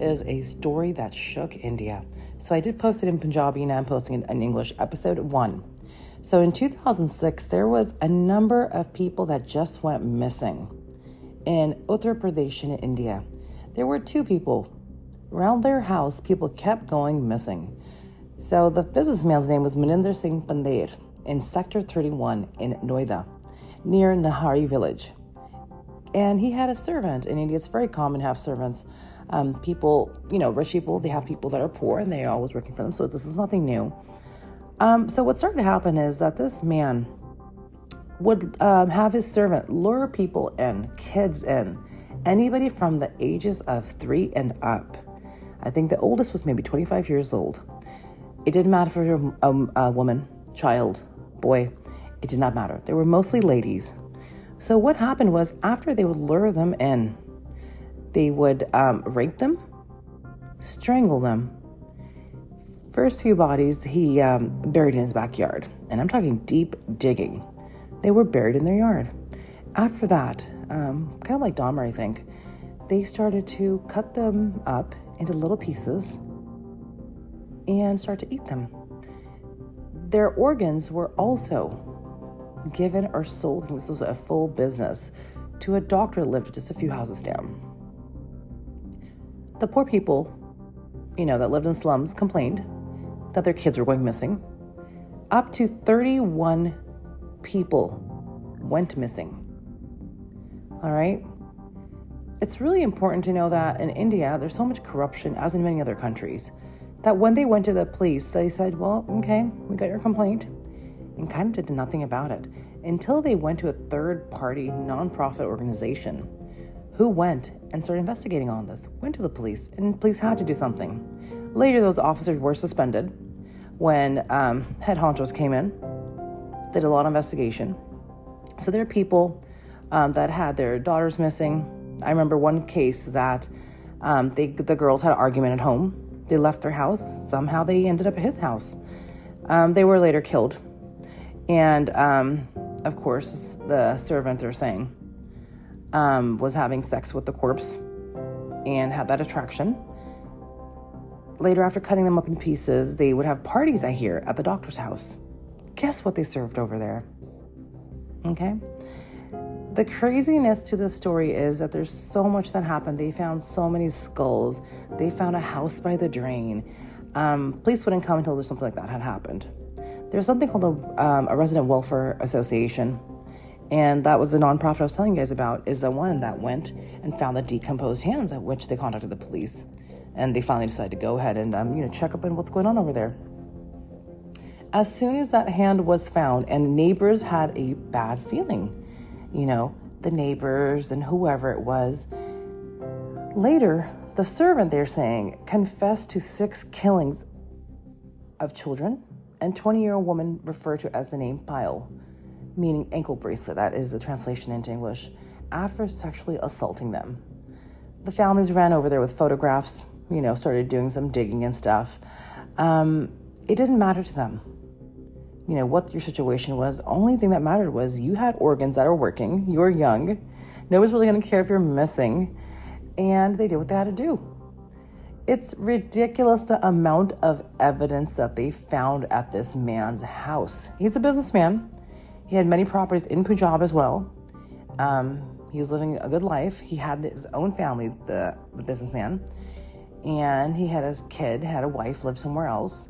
is 0.00 0.22
a 0.22 0.42
story 0.42 0.92
that 0.92 1.14
shook 1.14 1.56
India. 1.56 2.04
So 2.38 2.54
I 2.54 2.60
did 2.60 2.78
post 2.78 3.02
it 3.02 3.08
in 3.08 3.18
Punjabi 3.18 3.62
and 3.62 3.72
I'm 3.72 3.84
posting 3.84 4.22
in 4.22 4.42
English, 4.42 4.72
episode 4.78 5.18
one. 5.18 5.64
So 6.22 6.40
in 6.40 6.52
2006, 6.52 7.48
there 7.48 7.68
was 7.68 7.94
a 8.00 8.08
number 8.08 8.64
of 8.64 8.92
people 8.92 9.26
that 9.26 9.46
just 9.46 9.82
went 9.82 10.04
missing 10.04 10.68
in 11.46 11.74
Uttar 11.88 12.18
Pradesh 12.18 12.62
in 12.62 12.78
India. 12.78 13.22
There 13.74 13.86
were 13.86 13.98
two 13.98 14.24
people. 14.24 14.70
Around 15.32 15.62
their 15.62 15.80
house, 15.80 16.20
people 16.20 16.48
kept 16.48 16.86
going 16.86 17.28
missing. 17.28 17.80
So 18.38 18.70
the 18.70 18.82
businessman's 18.82 19.48
name 19.48 19.62
was 19.62 19.76
Maninder 19.76 20.14
Singh 20.14 20.42
Pandher 20.42 20.90
in 21.26 21.40
Sector 21.40 21.82
31 21.82 22.48
in 22.58 22.74
Noida, 22.74 23.26
near 23.84 24.14
Nithari 24.14 24.68
village. 24.68 25.12
And 26.14 26.40
he 26.40 26.52
had 26.52 26.70
a 26.70 26.76
servant 26.76 27.26
in 27.26 27.38
India. 27.38 27.56
It's 27.56 27.66
very 27.66 27.88
common 27.88 28.20
to 28.20 28.26
have 28.26 28.38
servants. 28.38 28.84
Um, 29.30 29.54
people, 29.60 30.16
you 30.30 30.38
know, 30.38 30.50
rich 30.50 30.72
people, 30.72 30.98
they 31.00 31.08
have 31.08 31.24
people 31.24 31.50
that 31.50 31.60
are 31.60 31.68
poor 31.68 31.98
and 31.98 32.12
they're 32.12 32.30
always 32.30 32.54
working 32.54 32.72
for 32.72 32.82
them. 32.82 32.92
So 32.92 33.06
this 33.06 33.24
is 33.24 33.36
nothing 33.36 33.64
new. 33.64 33.92
Um, 34.80 35.08
so 35.08 35.22
what 35.22 35.38
started 35.38 35.58
to 35.58 35.62
happen 35.62 35.96
is 35.96 36.18
that 36.18 36.36
this 36.36 36.62
man 36.62 37.06
would 38.20 38.60
um, 38.60 38.90
have 38.90 39.12
his 39.12 39.30
servant 39.30 39.70
lure 39.70 40.06
people 40.08 40.48
in, 40.58 40.90
kids 40.96 41.42
in, 41.42 41.78
anybody 42.26 42.68
from 42.68 42.98
the 42.98 43.10
ages 43.20 43.60
of 43.62 43.86
three 43.86 44.32
and 44.34 44.54
up. 44.62 44.96
I 45.62 45.70
think 45.70 45.90
the 45.90 45.98
oldest 45.98 46.32
was 46.32 46.44
maybe 46.44 46.62
25 46.62 47.08
years 47.08 47.32
old. 47.32 47.60
It 48.46 48.50
didn't 48.50 48.70
matter 48.70 48.90
if 48.90 48.96
you 48.96 49.16
were 49.16 49.36
a, 49.42 49.86
a 49.86 49.90
woman, 49.90 50.28
child, 50.54 51.02
boy. 51.40 51.70
It 52.22 52.28
did 52.28 52.38
not 52.38 52.54
matter. 52.54 52.80
They 52.84 52.92
were 52.92 53.04
mostly 53.04 53.40
ladies. 53.40 53.94
So 54.58 54.78
what 54.78 54.96
happened 54.96 55.32
was 55.32 55.54
after 55.62 55.94
they 55.94 56.04
would 56.04 56.16
lure 56.16 56.52
them 56.52 56.74
in, 56.74 57.16
they 58.14 58.30
would 58.30 58.66
um, 58.72 59.02
rape 59.02 59.38
them, 59.38 59.58
strangle 60.60 61.20
them. 61.20 61.50
First 62.92 63.22
few 63.22 63.34
bodies 63.34 63.82
he 63.82 64.20
um, 64.20 64.62
buried 64.72 64.94
in 64.94 65.00
his 65.00 65.12
backyard, 65.12 65.68
and 65.90 66.00
I'm 66.00 66.08
talking 66.08 66.38
deep 66.44 66.76
digging. 66.96 67.42
They 68.02 68.12
were 68.12 68.24
buried 68.24 68.54
in 68.56 68.64
their 68.64 68.76
yard. 68.76 69.10
After 69.74 70.06
that, 70.06 70.46
um, 70.70 71.18
kind 71.24 71.34
of 71.34 71.40
like 71.40 71.56
Dahmer, 71.56 71.86
I 71.86 71.90
think, 71.90 72.24
they 72.88 73.02
started 73.02 73.46
to 73.48 73.84
cut 73.88 74.14
them 74.14 74.62
up 74.66 74.94
into 75.18 75.32
little 75.32 75.56
pieces 75.56 76.12
and 77.66 78.00
start 78.00 78.20
to 78.20 78.32
eat 78.32 78.44
them. 78.44 78.68
Their 79.92 80.28
organs 80.30 80.92
were 80.92 81.08
also 81.12 81.80
given 82.72 83.08
or 83.12 83.24
sold, 83.24 83.68
and 83.68 83.78
this 83.78 83.88
was 83.88 84.02
a 84.02 84.14
full 84.14 84.46
business, 84.46 85.10
to 85.60 85.74
a 85.74 85.80
doctor 85.80 86.24
lived 86.24 86.54
just 86.54 86.70
a 86.70 86.74
few 86.74 86.90
houses 86.90 87.20
down. 87.20 87.73
The 89.60 89.66
poor 89.66 89.84
people, 89.84 90.32
you 91.16 91.26
know, 91.26 91.38
that 91.38 91.50
lived 91.50 91.66
in 91.66 91.74
slums 91.74 92.12
complained 92.12 92.64
that 93.34 93.44
their 93.44 93.52
kids 93.52 93.78
were 93.78 93.84
going 93.84 94.04
missing. 94.04 94.42
Up 95.30 95.52
to 95.54 95.68
31 95.68 96.74
people 97.42 98.00
went 98.60 98.96
missing. 98.96 99.40
All 100.82 100.92
right? 100.92 101.24
It's 102.40 102.60
really 102.60 102.82
important 102.82 103.24
to 103.24 103.32
know 103.32 103.48
that 103.48 103.80
in 103.80 103.90
India, 103.90 104.36
there's 104.38 104.54
so 104.54 104.64
much 104.64 104.82
corruption, 104.82 105.34
as 105.36 105.54
in 105.54 105.62
many 105.62 105.80
other 105.80 105.94
countries, 105.94 106.50
that 107.02 107.16
when 107.16 107.34
they 107.34 107.44
went 107.44 107.64
to 107.66 107.72
the 107.72 107.86
police, 107.86 108.28
they 108.30 108.48
said, 108.48 108.78
Well, 108.78 109.04
okay, 109.08 109.42
we 109.42 109.76
got 109.76 109.88
your 109.88 109.98
complaint 109.98 110.44
and 111.16 111.30
kind 111.30 111.56
of 111.56 111.66
did 111.66 111.74
nothing 111.74 112.02
about 112.02 112.30
it 112.30 112.46
until 112.82 113.22
they 113.22 113.34
went 113.34 113.58
to 113.60 113.68
a 113.68 113.72
third 113.72 114.30
party 114.30 114.68
nonprofit 114.68 115.40
organization 115.40 116.28
who 116.94 117.08
went 117.08 117.52
and 117.74 117.84
started 117.84 118.00
investigating 118.00 118.48
on 118.48 118.66
this, 118.66 118.88
went 119.00 119.14
to 119.16 119.22
the 119.22 119.28
police, 119.28 119.70
and 119.76 120.00
police 120.00 120.20
had 120.20 120.38
to 120.38 120.44
do 120.44 120.54
something. 120.54 121.50
Later, 121.54 121.80
those 121.80 121.98
officers 121.98 122.38
were 122.38 122.54
suspended 122.54 123.12
when 123.78 124.24
um, 124.30 124.76
head 124.80 124.96
honchos 124.96 125.34
came 125.34 125.52
in, 125.52 125.70
did 126.72 126.84
a 126.84 126.88
lot 126.88 127.00
of 127.00 127.08
investigation. 127.08 127.76
So 128.60 128.70
there 128.70 128.80
are 128.80 128.86
people 128.86 129.44
um, 129.90 130.12
that 130.12 130.30
had 130.30 130.56
their 130.56 130.78
daughters 130.78 131.18
missing. 131.18 132.00
I 132.04 132.10
remember 132.10 132.38
one 132.38 132.64
case 132.64 133.06
that 133.06 133.48
um, 134.00 134.30
they, 134.30 134.46
the 134.46 134.76
girls 134.76 135.02
had 135.02 135.12
an 135.12 135.18
argument 135.18 135.54
at 135.54 135.60
home. 135.60 136.24
They 136.28 136.38
left 136.38 136.62
their 136.62 136.70
house. 136.70 137.02
Somehow 137.28 137.64
they 137.64 137.86
ended 137.86 138.06
up 138.06 138.16
at 138.16 138.22
his 138.22 138.38
house. 138.38 138.76
Um, 139.46 139.72
they 139.74 139.84
were 139.84 139.98
later 139.98 140.20
killed 140.20 140.56
and 141.48 141.90
um, 141.90 142.48
of 142.84 142.96
course, 142.96 143.56
the 143.66 143.96
servant 143.96 144.40
they're 144.40 144.52
saying 144.52 144.94
um, 145.94 146.36
was 146.38 146.52
having 146.52 146.82
sex 146.82 147.14
with 147.14 147.24
the 147.24 147.32
corpse 147.32 147.78
and 148.66 148.92
had 148.92 149.08
that 149.08 149.20
attraction. 149.20 149.76
Later, 151.38 151.62
after 151.62 151.80
cutting 151.80 152.04
them 152.04 152.18
up 152.18 152.28
in 152.28 152.36
pieces, 152.36 152.96
they 152.96 153.14
would 153.14 153.26
have 153.26 153.42
parties, 153.42 153.84
I 153.84 153.92
hear, 153.92 154.22
at 154.26 154.36
the 154.36 154.42
doctor's 154.42 154.76
house. 154.76 155.16
Guess 155.76 156.04
what 156.04 156.14
they 156.14 156.22
served 156.22 156.58
over 156.58 156.78
there? 156.78 157.04
Okay. 158.26 158.54
The 159.74 159.84
craziness 159.84 160.62
to 160.64 160.76
this 160.76 160.94
story 160.94 161.32
is 161.32 161.58
that 161.58 161.72
there's 161.72 161.90
so 161.90 162.24
much 162.24 162.52
that 162.52 162.62
happened. 162.62 162.98
They 162.98 163.10
found 163.10 163.42
so 163.42 163.68
many 163.68 163.90
skulls. 163.90 164.60
They 164.98 165.10
found 165.10 165.34
a 165.34 165.40
house 165.40 165.80
by 165.80 165.96
the 165.96 166.08
drain. 166.08 166.64
Um, 167.16 167.60
police 167.64 167.84
wouldn't 167.84 168.04
come 168.04 168.18
until 168.18 168.34
there's 168.34 168.46
something 168.46 168.66
like 168.66 168.76
that 168.76 168.88
had 168.88 169.02
happened. 169.02 169.48
There's 170.10 170.26
something 170.26 170.48
called 170.48 170.64
a, 170.64 171.04
um, 171.04 171.26
a 171.28 171.36
resident 171.36 171.66
welfare 171.66 172.16
association, 172.20 173.00
and 173.70 174.04
that 174.04 174.18
was 174.18 174.32
the 174.32 174.38
nonprofit 174.38 174.80
I 174.80 174.84
was 174.84 174.94
telling 174.94 175.14
you 175.14 175.20
guys 175.20 175.30
about. 175.30 175.66
Is 175.66 175.80
the 175.80 175.90
one 175.90 176.20
that 176.20 176.38
went 176.38 176.70
and 176.70 177.16
found 177.18 177.36
the 177.36 177.42
decomposed 177.42 178.02
hands, 178.02 178.32
at 178.32 178.42
which 178.42 178.68
they 178.68 178.76
contacted 178.76 179.10
the 179.10 179.16
police, 179.16 179.64
and 180.14 180.34
they 180.34 180.40
finally 180.40 180.66
decided 180.66 180.90
to 180.92 180.96
go 180.96 181.18
ahead 181.18 181.36
and 181.36 181.54
um, 181.54 181.76
you 181.76 181.84
know 181.84 181.90
check 181.90 182.14
up 182.14 182.24
on 182.24 182.36
what's 182.36 182.50
going 182.50 182.66
on 182.66 182.78
over 182.78 182.92
there. 182.92 183.16
As 184.72 184.92
soon 184.92 185.16
as 185.16 185.30
that 185.30 185.48
hand 185.48 185.86
was 185.86 186.08
found, 186.08 186.48
and 186.48 186.74
neighbors 186.74 187.22
had 187.22 187.56
a 187.56 187.74
bad 187.74 188.18
feeling, 188.18 188.84
you 189.32 189.46
know, 189.46 189.74
the 190.00 190.10
neighbors 190.10 190.90
and 190.92 191.02
whoever 191.02 191.52
it 191.52 191.60
was. 191.60 192.08
Later, 193.36 193.88
the 194.14 194.24
servant, 194.24 194.70
they're 194.70 194.86
saying, 194.86 195.38
confessed 195.46 196.10
to 196.10 196.20
six 196.20 196.64
killings 196.64 197.24
of 198.40 198.54
children 198.54 199.02
and 199.40 199.54
20 199.54 199.82
year 199.82 199.94
old 199.94 200.06
woman 200.06 200.40
referred 200.44 200.80
to 200.80 200.96
as 200.96 201.10
the 201.10 201.18
name 201.18 201.38
Payal, 201.38 201.86
meaning 202.56 202.88
ankle 202.92 203.16
bracelet, 203.16 203.56
that 203.56 203.74
is 203.74 203.92
the 203.92 203.98
translation 203.98 204.52
into 204.52 204.70
English, 204.70 205.10
after 205.52 205.88
sexually 205.88 206.38
assaulting 206.42 206.90
them. 206.90 207.22
The 208.04 208.12
families 208.12 208.52
ran 208.52 208.72
over 208.72 208.88
there 208.88 209.00
with 209.00 209.16
photographs, 209.16 209.86
you 210.10 210.20
know, 210.20 210.34
started 210.34 210.68
doing 210.68 210.90
some 210.90 211.10
digging 211.10 211.44
and 211.44 211.54
stuff. 211.54 211.98
Um, 212.58 213.12
it 213.48 213.56
didn't 213.56 213.78
matter 213.78 214.02
to 214.02 214.14
them, 214.14 214.40
you 215.48 215.54
know, 215.54 215.66
what 215.66 215.92
your 215.92 216.00
situation 216.00 216.56
was. 216.56 216.80
Only 216.80 217.16
thing 217.16 217.30
that 217.30 217.42
mattered 217.42 217.70
was 217.70 217.98
you 217.98 218.14
had 218.14 218.36
organs 218.38 218.76
that 218.76 218.86
are 218.86 218.94
working, 218.94 219.46
you're 219.48 219.70
young, 219.70 220.18
nobody's 220.70 220.92
really 220.92 221.10
to 221.10 221.20
care 221.20 221.40
if 221.40 221.48
you're 221.48 221.58
missing, 221.58 222.38
and 222.98 223.36
they 223.36 223.48
did 223.48 223.56
what 223.56 223.68
they 223.68 223.74
had 223.74 223.84
to 223.84 223.92
do. 223.92 224.30
It's 225.26 225.54
ridiculous 225.56 226.42
the 226.42 226.64
amount 226.66 227.12
of 227.22 227.46
evidence 227.58 228.12
that 228.12 228.36
they 228.36 228.50
found 228.50 229.10
at 229.10 229.32
this 229.32 229.56
man's 229.56 230.02
house. 230.02 230.68
He's 230.78 230.96
a 230.96 231.00
businessman. 231.00 231.70
He 232.26 232.36
had 232.36 232.46
many 232.46 232.64
properties 232.64 233.06
in 233.06 233.24
Punjab 233.24 233.62
as 233.62 233.72
well. 233.72 234.12
Um, 234.78 235.38
he 235.52 235.58
was 235.58 235.70
living 235.70 235.98
a 235.98 236.08
good 236.08 236.22
life. 236.22 236.58
He 236.58 236.76
had 236.76 237.04
his 237.04 237.26
own 237.26 237.52
family, 237.52 237.88
the, 238.06 238.36
the 238.54 238.62
businessman, 238.62 239.24
and 240.04 240.56
he 240.56 240.66
had 240.66 240.84
a 240.84 240.96
kid, 241.08 241.44
had 241.44 241.64
a 241.64 241.68
wife, 241.68 242.04
lived 242.04 242.18
somewhere 242.18 242.48
else. 242.48 242.88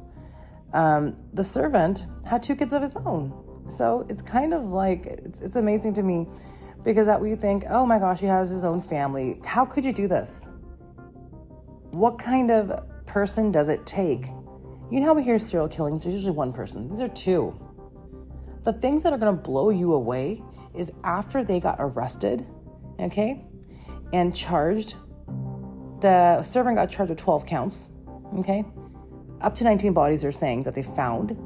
Um, 0.73 1.17
the 1.33 1.45
servant 1.45 2.07
had 2.27 2.43
two 2.43 2.57
kids 2.57 2.73
of 2.73 2.83
his 2.83 2.97
own. 2.97 3.33
So 3.69 4.07
it's 4.09 4.23
kind 4.23 4.55
of 4.55 4.65
like, 4.65 5.07
it's, 5.07 5.41
it's 5.41 5.57
amazing 5.57 5.95
to 5.95 6.03
me 6.03 6.27
because 6.83 7.07
that 7.07 7.21
we 7.21 7.35
think, 7.35 7.65
oh 7.69 7.87
my 7.87 7.99
gosh, 7.99 8.21
he 8.21 8.27
has 8.27 8.51
his 8.51 8.65
own 8.65 8.81
family. 8.81 9.41
How 9.45 9.65
could 9.65 9.85
you 9.85 9.93
do 9.93 10.09
this? 10.09 10.49
what 11.95 12.19
kind 12.19 12.51
of 12.51 13.07
person 13.07 13.53
does 13.53 13.69
it 13.69 13.87
take? 13.87 14.27
You 14.91 15.01
know 15.01 15.07
how 15.07 15.15
we 15.15 15.23
hear 15.23 15.39
serial 15.39 15.69
killings, 15.69 16.05
there's 16.05 16.15
usually 16.15 16.33
one 16.33 16.53
person. 16.53 16.89
These 16.91 17.01
are 17.01 17.09
two. 17.09 17.59
The 18.65 18.73
things 18.73 19.03
that 19.03 19.13
are 19.13 19.19
gonna 19.19 19.33
blow 19.35 19.71
you 19.71 19.93
away 19.93 20.43
is 20.75 20.91
after 21.05 21.45
they 21.45 21.61
got 21.61 21.77
arrested, 21.79 22.47
okay, 22.99 23.45
and 24.13 24.35
charged. 24.35 24.97
The 26.01 26.43
servant 26.43 26.77
got 26.77 26.91
charged 26.91 27.11
with 27.11 27.19
12 27.19 27.47
counts, 27.47 27.91
okay? 28.39 28.65
Up 29.41 29.55
to 29.57 29.65
19 29.65 29.93
bodies 29.93 30.25
are 30.25 30.33
saying 30.33 30.63
that 30.65 30.75
they 30.75 30.83
found. 30.83 31.37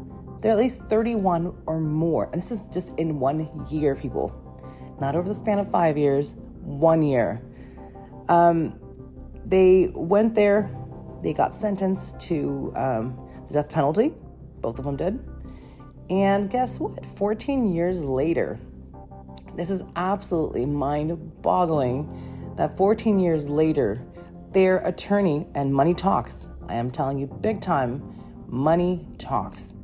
There 0.41 0.51
are 0.51 0.55
at 0.55 0.59
least 0.59 0.81
31 0.89 1.63
or 1.67 1.81
more. 1.81 2.29
And 2.33 2.35
this 2.35 2.53
is 2.53 2.69
just 2.69 2.97
in 2.99 3.19
one 3.19 3.67
year, 3.69 3.97
people. 3.97 4.33
Not 5.01 5.17
over 5.17 5.29
the 5.29 5.35
span 5.35 5.59
of 5.59 5.71
five 5.71 5.99
years, 5.99 6.37
one 6.63 7.03
year. 7.03 7.43
Um, 8.29 8.79
they 9.45 9.91
went 9.95 10.35
there, 10.35 10.71
they 11.23 11.33
got 11.33 11.55
sentenced 11.55 12.21
to 12.21 12.73
um, 12.77 13.29
the 13.49 13.55
death 13.55 13.71
penalty. 13.71 14.15
Both 14.61 14.79
of 14.79 14.85
them 14.85 14.97
did. 14.97 15.19
And 16.11 16.51
guess 16.51 16.81
what? 16.81 17.05
14 17.05 17.75
years 17.75 18.03
later, 18.05 18.59
this 19.57 19.71
is 19.71 19.83
absolutely 19.97 20.65
mind 20.67 21.43
boggling 21.43 22.55
that 22.57 22.77
14 22.77 23.19
years 23.19 23.49
later, 23.49 24.01
Their 24.53 24.79
attorney 24.79 25.47
and 25.55 25.75
money 25.75 25.93
talks. 25.93 26.49
I 26.69 26.75
am 26.75 26.91
telling 26.91 27.19
you, 27.19 27.27
big 27.27 27.61
time, 27.61 28.03
money 28.47 29.07
talks. 29.19 29.75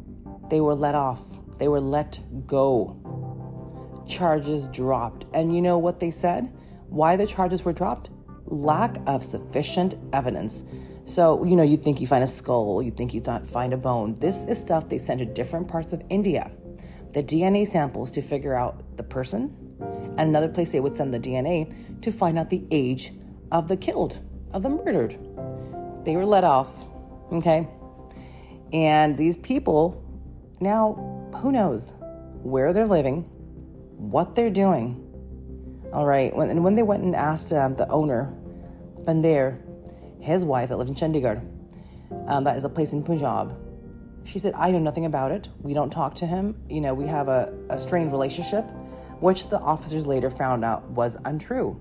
They 0.48 0.60
were 0.60 0.74
let 0.74 0.94
off. 0.94 1.20
They 1.58 1.68
were 1.68 1.80
let 1.80 2.18
go. 2.46 4.04
Charges 4.08 4.68
dropped. 4.68 5.26
And 5.34 5.54
you 5.54 5.60
know 5.60 5.76
what 5.76 6.00
they 6.00 6.10
said? 6.10 6.50
Why 6.88 7.14
the 7.16 7.26
charges 7.26 7.64
were 7.64 7.74
dropped? 7.74 8.08
Lack 8.46 8.96
of 9.06 9.22
sufficient 9.22 9.96
evidence. 10.14 10.64
So, 11.06 11.44
you 11.44 11.54
know, 11.54 11.62
you 11.62 11.76
think 11.76 12.00
you 12.00 12.06
find 12.06 12.24
a 12.24 12.26
skull, 12.26 12.82
you 12.82 12.90
think 12.90 13.12
you 13.12 13.20
find 13.20 13.74
a 13.74 13.76
bone. 13.76 14.18
This 14.18 14.44
is 14.44 14.58
stuff 14.58 14.88
they 14.88 14.98
sent 14.98 15.18
to 15.18 15.26
different 15.26 15.68
parts 15.68 15.92
of 15.92 16.02
India. 16.08 16.50
The 17.12 17.22
DNA 17.22 17.66
samples 17.66 18.10
to 18.12 18.22
figure 18.22 18.54
out 18.54 18.96
the 18.96 19.02
person, 19.02 19.54
and 20.16 20.20
another 20.20 20.48
place 20.48 20.72
they 20.72 20.80
would 20.80 20.96
send 20.96 21.12
the 21.12 21.20
DNA 21.20 22.00
to 22.00 22.10
find 22.10 22.38
out 22.38 22.48
the 22.48 22.66
age 22.70 23.12
of 23.52 23.68
the 23.68 23.76
killed, 23.76 24.20
of 24.52 24.62
the 24.62 24.70
murdered. 24.70 25.18
They 26.04 26.16
were 26.16 26.24
let 26.24 26.42
off, 26.42 26.88
okay? 27.32 27.68
And 28.72 29.16
these 29.16 29.36
people, 29.36 30.02
now, 30.60 31.30
who 31.36 31.52
knows 31.52 31.94
where 32.42 32.72
they're 32.72 32.88
living, 32.88 33.22
what 33.96 34.34
they're 34.34 34.50
doing. 34.50 35.00
All 35.92 36.06
right, 36.06 36.34
when, 36.34 36.50
and 36.50 36.64
when 36.64 36.74
they 36.74 36.82
went 36.82 37.04
and 37.04 37.14
asked 37.14 37.52
um, 37.52 37.76
the 37.76 37.88
owner, 37.88 38.34
Pandher, 39.04 39.60
his 40.24 40.44
wife 40.44 40.70
that 40.70 40.78
lived 40.78 40.90
in 40.90 40.96
Chandigarh, 40.96 41.40
um, 42.26 42.44
that 42.44 42.56
is 42.56 42.64
a 42.64 42.68
place 42.68 42.92
in 42.92 43.02
Punjab, 43.02 43.56
she 44.24 44.38
said, 44.38 44.54
I 44.54 44.70
know 44.70 44.78
nothing 44.78 45.04
about 45.04 45.32
it. 45.32 45.48
We 45.60 45.74
don't 45.74 45.90
talk 45.90 46.14
to 46.16 46.26
him. 46.26 46.56
You 46.68 46.80
know, 46.80 46.94
we 46.94 47.06
have 47.06 47.28
a, 47.28 47.52
a 47.68 47.78
strained 47.78 48.10
relationship, 48.10 48.64
which 49.20 49.48
the 49.48 49.58
officers 49.58 50.06
later 50.06 50.30
found 50.30 50.64
out 50.64 50.88
was 50.90 51.18
untrue. 51.26 51.78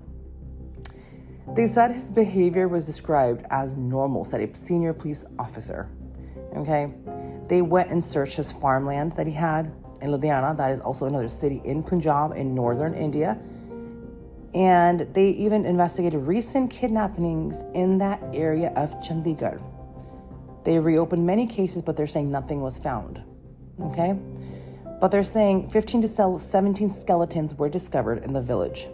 They 1.56 1.68
said 1.68 1.92
his 1.92 2.12
behavior 2.12 2.68
was 2.68 2.86
described 2.86 3.46
as 3.50 3.78
normal, 3.78 4.26
said 4.26 4.42
a 4.42 4.54
senior 4.56 4.94
police 4.94 5.24
officer. 5.40 5.90
Okay? 6.56 6.94
They 7.48 7.62
went 7.62 7.92
and 7.92 8.04
searched 8.04 8.36
his 8.36 8.52
farmland 8.52 9.14
that 9.14 9.28
he 9.28 9.34
had 9.34 9.74
in 10.02 10.10
Ludhiana, 10.10 10.56
that 10.58 10.72
is 10.72 10.82
also 10.82 11.06
another 11.06 11.30
city 11.30 11.62
in 11.64 11.82
Punjab 11.82 12.34
in 12.36 12.54
northern 12.54 12.94
India. 12.94 13.40
And 14.54 15.02
they 15.14 15.30
even 15.30 15.66
investigated 15.66 16.22
recent 16.28 16.70
kidnappings 16.70 17.64
in 17.74 17.98
that 17.98 18.22
area 18.34 18.72
of 18.76 18.92
Chandigarh. 19.02 19.62
They 20.64 20.80
reopened 20.80 21.26
many 21.26 21.48
cases, 21.48 21.82
but 21.82 21.98
they're 21.98 22.08
saying 22.08 22.32
nothing 22.32 22.62
was 22.62 22.80
found. 22.80 23.22
Okay? 23.82 24.18
But 25.02 25.10
they're 25.10 25.24
saying 25.24 25.70
15 25.70 26.04
to 26.04 26.40
17 26.40 26.90
skeletons 26.90 27.54
were 27.56 27.70
discovered 27.70 28.24
in 28.24 28.34
the 28.34 28.42
village. 28.42 28.88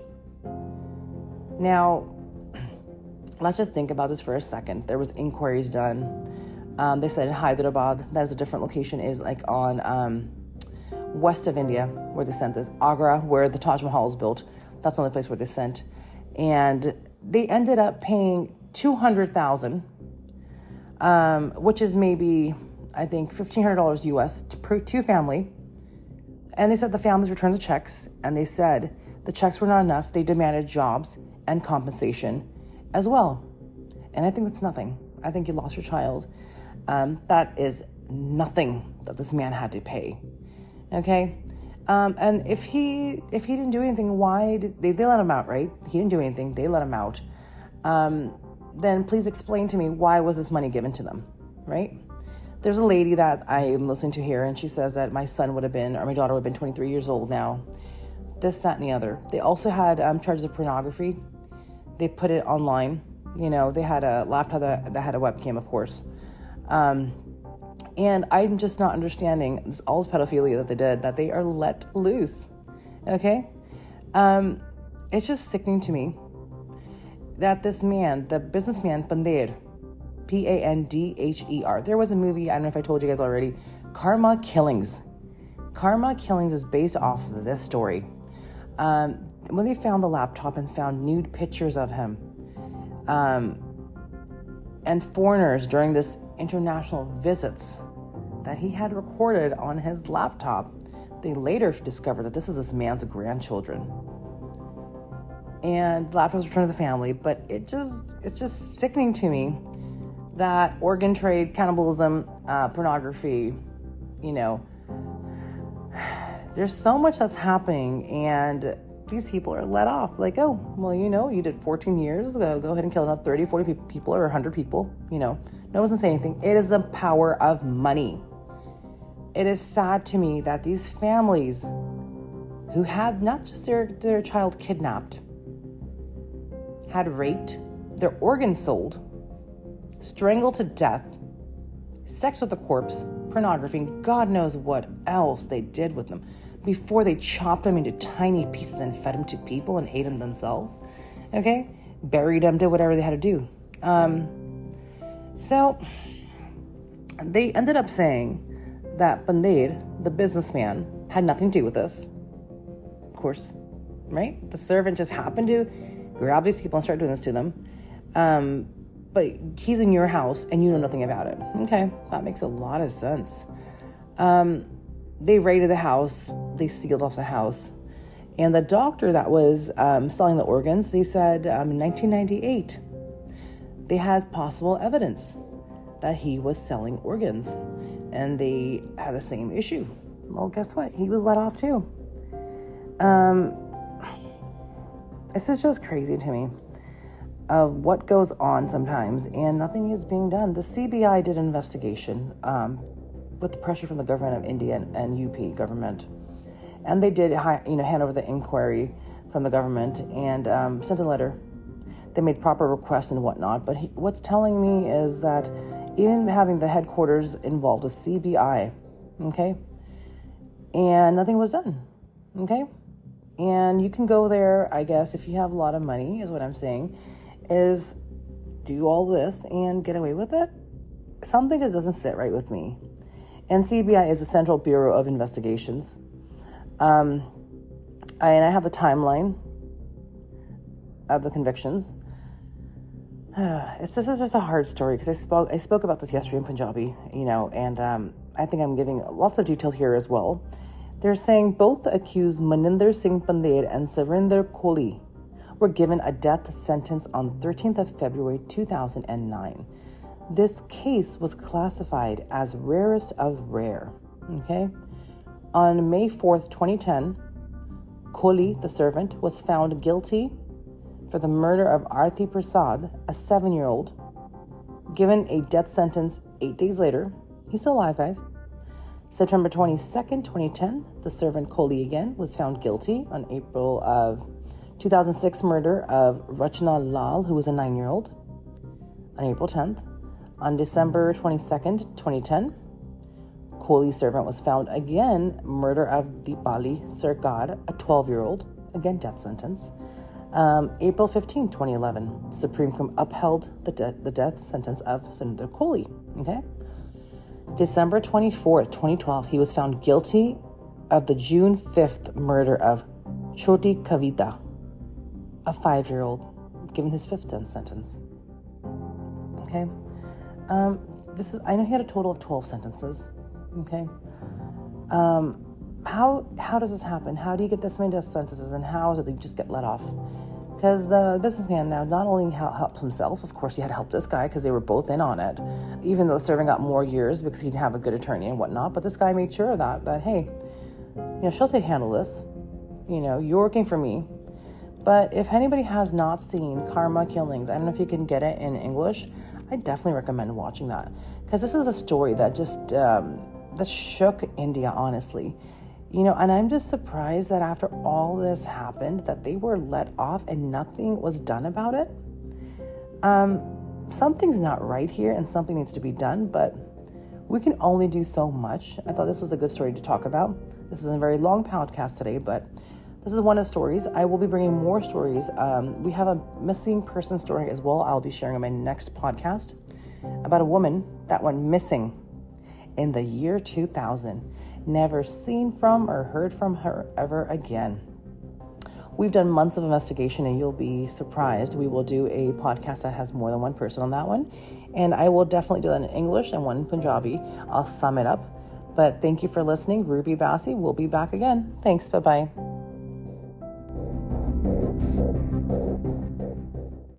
Now, 1.60 2.16
let's 3.40 3.58
just 3.58 3.74
think 3.74 3.92
about 3.92 4.10
this 4.10 4.22
for 4.22 4.36
a 4.36 4.42
second. 4.42 4.88
There 4.88 4.98
was 4.98 5.12
inquiries 5.12 5.72
done. 5.72 6.76
Um, 6.80 7.02
they 7.02 7.10
said 7.10 7.28
in 7.28 7.34
Hyderabad, 7.34 8.14
that 8.14 8.24
is 8.24 8.32
a 8.32 8.36
different 8.36 8.64
location, 8.64 9.02
is 9.02 9.20
like 9.20 9.42
on 9.48 9.86
um, 9.86 10.32
west 11.14 11.46
of 11.46 11.58
India 11.58 11.88
where 11.88 12.24
they 12.24 12.32
sent 12.32 12.56
this. 12.56 12.70
Agra, 12.82 13.20
where 13.20 13.50
the 13.50 13.60
Taj 13.60 13.84
Mahal 13.84 14.08
is 14.08 14.16
built, 14.16 14.44
that's 14.82 14.98
the 14.98 15.04
only 15.04 15.12
place 15.12 15.30
where 15.30 15.38
they 15.38 15.46
sent. 15.46 15.84
And 16.36 16.94
they 17.22 17.48
ended 17.48 17.80
up 17.80 18.02
paying 18.02 18.56
200,000 18.74 19.84
um, 21.02 21.52
which 21.52 21.82
is 21.82 21.96
maybe, 21.96 22.54
I 22.94 23.06
think, 23.06 23.34
$1,500 23.34 24.06
US 24.06 24.42
to 24.44 24.58
per 24.58 24.80
two 24.80 25.04
family. 25.04 25.50
And 26.56 26.72
they 26.72 26.76
said 26.76 26.92
the 26.92 27.00
families 27.00 27.30
returned 27.30 27.54
the 27.54 27.60
checks, 27.60 28.10
and 28.24 28.36
they 28.36 28.46
said 28.46 28.96
the 29.26 29.32
checks 29.32 29.62
were 29.62 29.68
not 29.68 29.80
enough. 29.80 30.12
They 30.12 30.24
demanded 30.24 30.68
jobs 30.68 31.18
and 31.48 31.64
compensation 31.64 32.50
as 32.94 33.08
well. 33.08 33.46
And 34.14 34.26
I 34.26 34.32
think 34.32 34.48
that's 34.48 34.62
nothing. 34.62 34.98
I 35.24 35.32
think 35.32 35.48
you 35.48 35.54
lost 35.54 35.78
your 35.78 35.84
child. 35.84 36.28
Um, 36.88 37.22
that 37.28 37.58
is 37.58 37.84
nothing 38.10 38.96
that 39.04 39.16
this 39.16 39.32
man 39.32 39.52
had 39.54 39.72
to 39.74 39.82
pay. 39.82 40.20
Okay? 40.92 41.38
Um, 41.90 42.14
and 42.20 42.46
if 42.48 42.64
he 42.64 43.24
if 43.32 43.46
he 43.46 43.56
didn't 43.56 43.72
do 43.72 43.82
anything, 43.82 44.20
why 44.20 44.58
did 44.58 44.80
they, 44.80 44.92
they 44.92 45.06
let 45.06 45.20
him 45.20 45.32
out, 45.32 45.48
right? 45.48 45.72
He 45.90 45.98
didn't 45.98 46.12
do 46.12 46.20
anything. 46.20 46.54
They 46.54 46.68
let 46.68 46.84
him 46.84 46.94
out. 46.94 47.20
Um, 47.84 48.38
then 48.76 49.04
please 49.04 49.26
explain 49.26 49.68
to 49.70 49.78
me 49.78 49.90
why 49.90 50.20
was 50.20 50.38
this 50.38 50.52
money 50.52 50.70
given 50.70 50.92
to 50.94 51.04
them, 51.04 51.26
right? 51.66 52.00
There's 52.62 52.78
a 52.78 52.84
lady 52.84 53.16
that 53.16 53.44
I 53.48 53.62
am 53.62 53.88
listening 53.88 54.12
to 54.14 54.24
here, 54.24 54.44
and 54.44 54.56
she 54.56 54.68
says 54.68 54.94
that 54.94 55.12
my 55.12 55.26
son 55.26 55.56
would 55.56 55.64
have 55.64 55.74
been, 55.74 55.96
or 55.96 56.06
my 56.06 56.14
daughter 56.14 56.36
would 56.36 56.44
have 56.46 56.54
been 56.54 56.60
23 56.60 56.90
years 56.90 57.10
old 57.10 57.30
now. 57.30 57.64
This, 58.40 58.58
that, 58.60 58.76
and 58.76 58.84
the 58.84 58.92
other. 58.92 59.18
They 59.32 59.40
also 59.40 59.70
had 59.70 60.00
um, 60.00 60.20
charges 60.20 60.44
of 60.44 60.54
pornography. 60.54 61.18
They 61.98 62.08
put 62.08 62.32
it 62.32 62.46
online. 62.46 63.02
You 63.38 63.50
know, 63.50 63.72
they 63.72 63.82
had 63.82 64.04
a 64.04 64.26
laptop 64.26 64.62
that, 64.62 64.94
that 64.94 65.02
had 65.02 65.16
a 65.16 65.20
webcam, 65.20 65.58
of 65.58 65.66
course. 65.66 66.06
Um, 66.68 67.29
and 68.00 68.24
I'm 68.32 68.58
just 68.58 68.80
not 68.80 68.94
understanding 68.94 69.62
this, 69.66 69.82
all 69.82 70.02
this 70.02 70.10
pedophilia 70.10 70.56
that 70.56 70.70
they 70.70 70.76
did, 70.76 71.02
that 71.02 71.18
they 71.18 71.32
are 71.32 71.44
let 71.44 71.86
loose. 71.94 72.48
Okay? 73.06 73.50
Um, 74.14 74.62
it's 75.12 75.28
just 75.28 75.50
sickening 75.50 75.82
to 75.82 75.92
me 75.92 76.16
that 77.40 77.62
this 77.62 77.84
man, 77.84 78.26
the 78.30 78.40
businessman 78.40 79.04
Pandher, 79.04 79.54
P 80.28 80.48
A 80.48 80.64
N 80.64 80.86
D 80.86 81.14
H 81.18 81.44
E 81.50 81.64
R, 81.66 81.82
there 81.82 81.98
was 81.98 82.12
a 82.12 82.16
movie, 82.16 82.50
I 82.50 82.54
don't 82.54 82.62
know 82.62 82.68
if 82.70 82.78
I 82.78 82.82
told 82.82 83.02
you 83.02 83.10
guys 83.10 83.20
already, 83.20 83.54
Karma 83.92 84.40
Killings. 84.42 85.02
Karma 85.74 86.16
Killings 86.16 86.54
is 86.54 86.64
based 86.64 86.96
off 86.96 87.30
of 87.30 87.44
this 87.44 87.62
story. 87.62 88.06
Um, 88.78 89.16
when 89.50 89.66
they 89.66 89.76
found 89.76 90.02
the 90.04 90.08
laptop 90.08 90.56
and 90.56 90.70
found 90.70 91.06
nude 91.06 91.34
pictures 91.34 91.76
of 91.76 91.92
him, 91.92 92.18
um, 93.10 93.62
and 94.86 95.04
foreigners 95.04 95.68
during 95.68 95.92
this 95.92 96.18
international 96.38 97.06
visits 97.20 97.80
that 98.44 98.58
he 98.58 98.70
had 98.70 98.94
recorded 98.94 99.54
on 99.54 99.78
his 99.78 100.08
laptop, 100.08 100.74
they 101.22 101.34
later 101.34 101.72
discovered 101.72 102.24
that 102.24 102.34
this 102.34 102.50
is 102.50 102.56
this 102.56 102.74
man's 102.74 103.04
grandchildren 103.04 103.92
and 105.64 106.12
the 106.12 106.18
laptops 106.18 106.46
returned 106.46 106.68
to 106.68 106.74
the 106.74 106.78
family. 106.78 107.14
But 107.14 107.44
it 107.50 107.68
just 107.68 108.16
it's 108.24 108.40
just 108.40 108.76
sickening 108.76 109.14
to 109.14 109.30
me 109.30 109.58
that 110.36 110.78
organ 110.80 111.14
trade, 111.14 111.54
cannibalism, 111.54 112.30
uh, 112.48 112.70
pornography, 112.70 113.54
you 114.22 114.32
know, 114.32 114.66
there's 116.56 116.74
so 116.74 116.98
much 116.98 117.20
that's 117.20 117.36
happening, 117.36 118.06
and 118.08 118.78
these 119.10 119.30
people 119.32 119.54
are 119.54 119.66
let 119.66 119.88
off. 119.88 120.20
Like, 120.20 120.38
oh, 120.38 120.60
well, 120.78 120.94
you 120.94 121.10
know, 121.10 121.30
you 121.30 121.42
did 121.42 121.62
14 121.62 122.00
years 122.00 122.36
ago. 122.36 122.60
Go 122.60 122.72
ahead 122.72 122.84
and 122.84 122.94
kill 122.94 123.04
another 123.04 123.24
30, 123.24 123.46
40 123.48 123.74
people 123.90 124.16
or 124.16 124.22
100 124.24 124.54
people. 124.54 124.94
You 125.12 125.20
know, 125.20 125.40
no 125.74 125.82
one's 125.82 126.00
saying 126.00 126.16
anything. 126.16 126.42
It 126.42 126.56
is 126.56 126.70
the 126.70 126.80
power 126.80 127.42
of 127.42 127.64
money. 127.64 128.22
It 129.36 129.46
is 129.46 129.62
sad 129.62 130.06
to 130.08 130.18
me 130.18 130.42
that 130.42 130.64
these 130.64 130.90
families 130.90 131.64
who 132.74 132.84
had 132.84 133.22
not 133.22 133.46
just 133.46 133.66
their, 133.66 133.88
their 134.00 134.22
child 134.22 134.58
kidnapped, 134.60 135.20
had 136.92 137.08
raped, 137.08 137.60
their 137.98 138.18
organs 138.20 138.60
sold, 138.60 139.00
strangled 140.00 140.56
to 140.56 140.64
death, 140.64 141.18
sex 142.06 142.42
with 142.42 142.50
the 142.50 142.56
corpse, 142.56 143.06
pornography, 143.32 143.80
and 143.80 144.04
God 144.04 144.30
knows 144.30 144.58
what 144.58 144.90
else 145.06 145.46
they 145.46 145.62
did 145.62 145.96
with 145.96 146.08
them 146.08 146.26
before 146.66 147.04
they 147.04 147.16
chopped 147.16 147.64
them 147.64 147.78
into 147.78 147.92
tiny 147.94 148.46
pieces 148.48 148.80
and 148.80 148.96
fed 148.96 149.16
them 149.16 149.26
to 149.26 149.38
people 149.38 149.78
and 149.78 149.88
ate 149.90 150.04
them 150.04 150.18
themselves. 150.18 150.72
Okay? 151.34 151.70
Buried 152.04 152.44
them, 152.44 152.58
did 152.58 152.68
whatever 152.68 152.96
they 152.96 153.02
had 153.02 153.12
to 153.12 153.18
do. 153.18 153.48
Um, 153.84 154.72
so 155.38 155.78
they 157.24 157.52
ended 157.54 157.78
up 157.78 157.90
saying 157.90 158.49
that 159.00 159.26
Pandher, 159.26 159.82
the 160.04 160.10
businessman, 160.10 161.08
had 161.10 161.24
nothing 161.24 161.52
to 161.52 161.60
do 161.60 161.66
with 161.66 161.74
this. 161.74 162.10
Of 163.08 163.14
course, 163.14 163.54
right? 164.08 164.50
The 164.52 164.58
servant 164.58 164.98
just 164.98 165.12
happened 165.12 165.48
to 165.48 165.66
grab 166.14 166.44
these 166.44 166.62
people 166.62 166.78
and 166.78 166.84
start 166.84 167.00
doing 167.00 167.12
this 167.12 167.22
to 167.22 167.32
them. 167.32 167.66
Um, 168.16 168.70
but 169.12 169.26
he's 169.58 169.80
in 169.80 169.92
your 169.92 170.08
house 170.08 170.46
and 170.46 170.64
you 170.64 170.72
know 170.72 170.78
nothing 170.78 171.04
about 171.04 171.28
it. 171.28 171.38
Okay, 171.64 171.92
that 172.12 172.24
makes 172.24 172.42
a 172.42 172.48
lot 172.48 172.82
of 172.82 172.92
sense. 172.92 173.46
Um, 174.18 174.66
they 175.20 175.40
raided 175.40 175.70
the 175.70 175.76
house, 175.76 176.30
they 176.56 176.68
sealed 176.68 177.02
off 177.02 177.16
the 177.16 177.24
house. 177.24 177.72
And 178.38 178.56
the 178.56 178.62
doctor 178.62 179.12
that 179.12 179.30
was 179.30 179.72
um, 179.76 180.10
selling 180.10 180.38
the 180.38 180.44
organs, 180.44 180.92
they 180.92 181.04
said 181.04 181.46
um, 181.48 181.72
in 181.72 181.80
1998, 181.80 182.80
they 183.88 183.98
had 183.98 184.32
possible 184.32 184.78
evidence 184.82 185.38
that 186.02 186.16
he 186.16 186.40
was 186.40 186.58
selling 186.58 186.98
organs. 186.98 187.58
And 188.12 188.40
they 188.40 188.84
had 188.98 189.14
the 189.14 189.22
same 189.22 189.52
issue. 189.52 189.88
Well, 190.24 190.50
guess 190.50 190.76
what? 190.76 190.94
He 190.94 191.10
was 191.10 191.24
let 191.24 191.38
off 191.38 191.58
too. 191.58 191.86
Um, 193.00 193.56
this 195.34 195.50
is 195.50 195.62
just 195.62 195.84
crazy 195.84 196.18
to 196.18 196.32
me 196.32 196.50
of 197.50 197.74
what 197.74 198.06
goes 198.06 198.32
on 198.34 198.70
sometimes, 198.70 199.26
and 199.28 199.58
nothing 199.58 199.92
is 199.92 200.06
being 200.06 200.30
done. 200.30 200.54
The 200.54 200.62
CBI 200.62 201.24
did 201.24 201.38
an 201.38 201.46
investigation 201.46 202.34
um, 202.44 202.80
with 203.40 203.52
the 203.52 203.58
pressure 203.58 203.88
from 203.88 203.98
the 203.98 204.04
government 204.04 204.38
of 204.38 204.50
India 204.50 204.76
and, 204.76 204.96
and 204.96 205.30
UP 205.30 205.58
government, 205.58 206.08
and 206.86 207.02
they 207.02 207.10
did, 207.10 207.32
you 207.32 207.76
know, 207.76 207.84
hand 207.84 208.04
over 208.04 208.14
the 208.14 208.28
inquiry 208.28 208.94
from 209.32 209.44
the 209.44 209.50
government 209.50 210.02
and 210.14 210.48
um, 210.48 210.84
sent 210.84 211.00
a 211.00 211.04
letter 211.04 211.40
they 212.14 212.22
made 212.22 212.42
proper 212.42 212.68
requests 212.68 213.12
and 213.12 213.24
whatnot. 213.24 213.66
But 213.66 213.78
he, 213.78 213.88
what's 213.96 214.20
telling 214.20 214.62
me 214.62 214.90
is 214.90 215.22
that 215.22 215.50
even 215.98 216.28
having 216.28 216.60
the 216.60 216.68
headquarters 216.68 217.36
involved, 217.36 217.86
a 217.86 217.88
CBI, 217.88 218.72
okay, 219.22 219.56
and 220.74 221.16
nothing 221.16 221.38
was 221.38 221.52
done, 221.52 221.82
okay. 222.40 222.64
And 223.38 223.82
you 223.82 223.90
can 223.90 224.06
go 224.06 224.28
there, 224.28 224.68
I 224.74 224.84
guess, 224.84 225.14
if 225.14 225.28
you 225.28 225.38
have 225.38 225.52
a 225.52 225.56
lot 225.56 225.74
of 225.74 225.82
money, 225.82 226.22
is 226.22 226.30
what 226.30 226.42
I'm 226.42 226.56
saying, 226.56 226.98
is 227.50 227.96
do 228.64 228.86
all 228.86 229.08
this 229.08 229.46
and 229.46 229.84
get 229.84 229.96
away 229.96 230.14
with 230.14 230.34
it. 230.34 230.50
Something 231.24 231.60
just 231.60 231.74
doesn't 231.74 231.94
sit 231.94 232.16
right 232.16 232.32
with 232.32 232.52
me. 232.52 232.78
And 233.50 233.64
CBI 233.64 234.12
is 234.12 234.20
the 234.20 234.26
Central 234.26 234.58
Bureau 234.58 234.98
of 234.98 235.08
Investigations. 235.08 235.98
Um, 236.80 237.24
I, 238.22 238.32
and 238.32 238.46
I 238.46 238.52
have 238.52 238.64
the 238.64 238.70
timeline 238.70 239.38
of 241.10 241.24
the 241.24 241.32
convictions. 241.32 241.94
It's 243.80 243.96
this 243.96 244.10
is 244.10 244.20
just 244.20 244.36
a 244.36 244.40
hard 244.42 244.68
story 244.68 244.96
because 244.96 245.08
I 245.08 245.14
spoke 245.14 245.50
I 245.54 245.58
spoke 245.58 245.86
about 245.86 246.02
this 246.02 246.12
yesterday 246.12 246.38
in 246.38 246.44
Punjabi, 246.44 246.94
you 247.14 247.24
know, 247.24 247.50
and 247.54 247.80
um, 247.80 248.14
I 248.38 248.46
think 248.46 248.62
I'm 248.62 248.76
giving 248.76 248.98
lots 249.10 249.38
of 249.38 249.46
detail 249.46 249.72
here 249.72 249.96
as 249.96 250.10
well. 250.10 250.44
They're 251.00 251.16
saying 251.16 251.54
both 251.54 251.84
the 251.84 251.94
accused 251.94 252.42
Maninder 252.42 252.94
Singh 252.94 253.22
Pandher 253.22 253.66
and 253.74 253.88
Surinder 253.88 254.44
Koli 254.52 255.00
were 255.60 255.70
given 255.70 256.02
a 256.02 256.12
death 256.12 256.54
sentence 256.54 257.08
on 257.14 257.40
13th 257.40 257.78
of 257.78 257.98
February 257.98 258.42
2009. 258.50 259.66
This 260.32 260.62
case 260.68 261.18
was 261.18 261.34
classified 261.34 262.26
as 262.32 262.56
rarest 262.56 263.14
of 263.18 263.40
rare. 263.48 263.94
Okay, 264.42 264.68
on 265.54 265.90
May 265.90 266.10
4th, 266.10 266.50
2010, 266.52 267.16
Kohli, 268.12 268.62
the 268.62 268.68
servant, 268.68 269.16
was 269.22 269.40
found 269.40 269.82
guilty 269.82 270.30
for 271.10 271.20
the 271.20 271.28
murder 271.28 271.68
of 271.68 271.86
Arti 271.90 272.28
Prasad, 272.28 272.90
a 273.08 273.14
seven 273.14 273.52
year 273.52 273.66
old, 273.66 273.94
given 274.96 275.28
a 275.30 275.42
death 275.42 275.70
sentence 275.70 276.22
eight 276.42 276.58
days 276.58 276.80
later. 276.80 277.12
He's 277.50 277.62
still 277.62 277.74
alive, 277.74 277.98
guys. 277.98 278.22
September 279.10 279.50
22nd, 279.50 280.24
2010, 280.24 280.86
the 281.02 281.10
servant 281.10 281.50
Koli 281.50 281.82
again 281.82 282.16
was 282.16 282.36
found 282.36 282.62
guilty 282.62 283.08
on 283.10 283.26
April 283.32 283.82
of 283.84 284.30
2006 284.80 285.44
murder 285.44 285.82
of 285.90 286.26
Rachna 286.28 286.80
Lal, 286.80 287.24
who 287.24 287.34
was 287.34 287.48
a 287.48 287.52
nine 287.52 287.76
year 287.76 287.88
old, 287.88 288.14
on 289.18 289.26
April 289.26 289.48
10th. 289.48 289.84
On 290.40 290.56
December 290.56 291.14
22nd, 291.14 291.98
2010, 291.98 292.56
Koli's 293.60 293.98
servant 293.98 294.26
was 294.26 294.40
found 294.40 294.70
again 294.70 295.40
murder 295.44 295.86
of 295.88 296.06
Deepali 296.24 296.80
Sarkar, 296.90 297.60
a 297.68 297.74
12 297.74 298.10
year 298.10 298.22
old, 298.22 298.46
again 298.74 298.98
death 298.98 299.20
sentence. 299.20 299.72
Um, 300.34 300.72
April 300.80 301.08
15, 301.08 301.50
2011, 301.50 302.32
Supreme 302.32 302.72
Court 302.72 302.94
upheld 302.98 303.52
the, 303.66 303.72
de- 303.72 303.96
the 304.04 304.12
death 304.12 304.40
sentence 304.40 304.82
of 304.82 305.04
Surinder 305.06 305.52
Koli. 305.52 305.88
Okay. 306.20 306.40
December 307.56 308.00
24th, 308.00 308.72
2012, 308.72 309.28
he 309.28 309.40
was 309.40 309.52
found 309.52 309.82
guilty 309.82 310.38
of 310.92 311.08
the 311.08 311.16
June 311.16 311.58
5th 311.58 312.16
murder 312.16 312.56
of 312.58 312.84
Choti 313.36 313.76
Kavita, 313.76 314.40
a 315.48 315.54
five 315.54 315.90
year 315.90 316.02
old, 316.02 316.74
given 316.74 316.92
his 316.92 317.06
fifth 317.08 317.30
death 317.30 317.48
sentence. 317.48 318.00
Okay. 319.42 319.66
Um, 320.50 320.80
this 321.16 321.34
is, 321.34 321.40
I 321.46 321.56
know 321.56 321.66
he 321.66 321.72
had 321.72 321.82
a 321.82 321.86
total 321.86 322.12
of 322.12 322.20
12 322.20 322.46
sentences. 322.46 323.08
Okay. 323.60 323.88
Um, 324.92 325.49
how 325.86 326.26
how 326.40 326.60
does 326.60 326.72
this 326.72 326.84
happen? 326.84 327.16
How 327.16 327.36
do 327.36 327.44
you 327.44 327.50
get 327.50 327.62
this 327.62 327.80
many 327.80 327.92
death 327.92 328.06
sentences, 328.06 328.52
and 328.52 328.64
how 328.64 328.92
is 328.92 329.00
it 329.00 329.08
you 329.08 329.18
just 329.18 329.38
get 329.38 329.50
let 329.50 329.64
off? 329.64 329.84
Because 330.56 330.90
the 330.90 331.20
businessman 331.22 331.70
now 331.70 331.86
not 331.86 332.06
only 332.06 332.36
helped 332.36 332.80
himself, 332.80 333.24
of 333.24 333.34
course, 333.34 333.56
he 333.56 333.62
had 333.62 333.70
to 333.70 333.74
help 333.74 333.92
this 333.92 334.06
guy 334.06 334.28
because 334.28 334.44
they 334.44 334.52
were 334.52 334.60
both 334.60 334.90
in 334.90 335.00
on 335.00 335.20
it. 335.20 335.40
Even 335.84 336.08
though 336.08 336.18
Serving 336.18 336.48
got 336.48 336.60
more 336.60 336.84
years 336.84 337.22
because 337.22 337.40
he'd 337.40 337.56
have 337.56 337.76
a 337.76 337.80
good 337.80 337.94
attorney 337.94 338.28
and 338.28 338.38
whatnot, 338.38 338.74
but 338.74 338.84
this 338.84 338.98
guy 338.98 339.14
made 339.14 339.34
sure 339.34 339.56
that 339.56 339.86
that 339.86 340.02
hey, 340.02 340.30
you 340.96 341.22
know, 341.22 341.32
she'll 341.32 341.48
take 341.48 341.64
handle 341.64 341.92
this. 341.92 342.26
You 342.90 343.00
know, 343.00 343.20
you're 343.20 343.40
working 343.40 343.64
for 343.64 343.78
me. 343.78 344.06
But 344.84 345.14
if 345.14 345.32
anybody 345.32 345.62
has 345.64 345.94
not 345.94 346.22
seen 346.22 346.66
Karma 346.68 347.06
Killings, 347.06 347.50
I 347.50 347.56
don't 347.56 347.66
know 347.66 347.72
if 347.72 347.80
you 347.80 347.86
can 347.86 348.06
get 348.06 348.24
it 348.24 348.40
in 348.40 348.56
English. 348.56 349.08
I 349.52 349.56
definitely 349.58 349.94
recommend 349.94 350.36
watching 350.36 350.68
that 350.70 350.92
because 351.26 351.42
this 351.42 351.56
is 351.56 351.68
a 351.68 351.74
story 351.74 352.14
that 352.16 352.36
just 352.36 352.74
um, 352.74 353.20
that 353.58 353.68
shook 353.68 354.24
India, 354.38 354.72
honestly. 354.76 355.36
You 355.92 356.04
know, 356.04 356.14
and 356.14 356.32
I'm 356.32 356.50
just 356.50 356.70
surprised 356.70 357.30
that 357.30 357.42
after 357.42 357.68
all 357.68 358.16
this 358.16 358.46
happened, 358.46 359.08
that 359.08 359.24
they 359.24 359.36
were 359.36 359.58
let 359.58 359.92
off 359.98 360.24
and 360.28 360.52
nothing 360.52 361.02
was 361.02 361.20
done 361.20 361.48
about 361.48 361.74
it. 361.74 361.90
Um, 363.02 363.42
something's 363.88 364.40
not 364.40 364.66
right 364.66 364.90
here, 364.90 365.14
and 365.14 365.28
something 365.28 365.56
needs 365.56 365.74
to 365.74 365.80
be 365.80 365.92
done. 365.92 366.28
But 366.28 366.56
we 367.28 367.40
can 367.40 367.56
only 367.60 367.88
do 367.88 368.04
so 368.04 368.30
much. 368.32 368.78
I 368.86 368.92
thought 368.92 369.06
this 369.06 369.22
was 369.22 369.34
a 369.34 369.38
good 369.38 369.50
story 369.50 369.74
to 369.74 369.82
talk 369.82 370.06
about. 370.06 370.38
This 370.70 370.82
is 370.82 370.88
a 370.88 370.98
very 370.98 371.18
long 371.18 371.44
podcast 371.44 371.98
today, 371.98 372.20
but 372.20 372.46
this 373.04 373.14
is 373.14 373.22
one 373.22 373.38
of 373.40 373.46
the 373.46 373.50
stories. 373.50 373.88
I 373.88 374.06
will 374.06 374.18
be 374.20 374.28
bringing 374.28 374.52
more 374.52 374.84
stories. 374.84 375.32
Um, 375.38 375.82
we 375.82 375.92
have 375.94 376.08
a 376.08 376.22
missing 376.40 376.84
person 376.84 377.18
story 377.18 377.50
as 377.50 377.62
well. 377.62 377.82
I'll 377.82 378.02
be 378.02 378.12
sharing 378.12 378.36
in 378.36 378.42
my 378.42 378.50
next 378.50 378.94
podcast 378.94 379.56
about 380.24 380.42
a 380.42 380.46
woman 380.46 380.84
that 381.08 381.24
went 381.24 381.40
missing 381.40 381.98
in 382.78 382.92
the 382.92 383.02
year 383.02 383.40
2000, 383.40 384.36
never 384.68 385.04
seen 385.04 385.52
from 385.52 385.90
or 385.90 386.04
heard 386.04 386.34
from 386.34 386.56
her 386.56 386.86
ever 386.98 387.26
again. 387.26 387.82
We've 388.98 389.12
done 389.12 389.30
months 389.30 389.56
of 389.56 389.64
investigation, 389.64 390.26
and 390.26 390.38
you'll 390.38 390.52
be 390.52 390.88
surprised. 390.88 391.56
We 391.56 391.68
will 391.68 391.84
do 391.84 392.08
a 392.08 392.34
podcast 392.34 392.82
that 392.82 392.94
has 392.96 393.14
more 393.14 393.32
than 393.32 393.40
one 393.40 393.54
person 393.54 393.82
on 393.82 393.92
that 393.92 394.06
one. 394.06 394.30
And 394.76 394.94
I 394.94 395.08
will 395.08 395.24
definitely 395.24 395.62
do 395.62 395.70
that 395.70 395.82
in 395.82 395.90
English 395.90 396.34
and 396.34 396.44
one 396.44 396.58
in 396.58 396.66
Punjabi. 396.66 397.22
I'll 397.50 397.66
sum 397.66 397.98
it 397.98 398.06
up. 398.06 398.76
But 398.76 399.02
thank 399.02 399.24
you 399.24 399.30
for 399.30 399.42
listening. 399.42 399.88
Ruby 399.88 400.16
Bassi 400.16 400.54
will 400.54 400.74
be 400.74 400.86
back 400.86 401.14
again. 401.14 401.58
Thanks. 401.62 401.88
Bye 401.88 402.00
bye. 402.00 402.30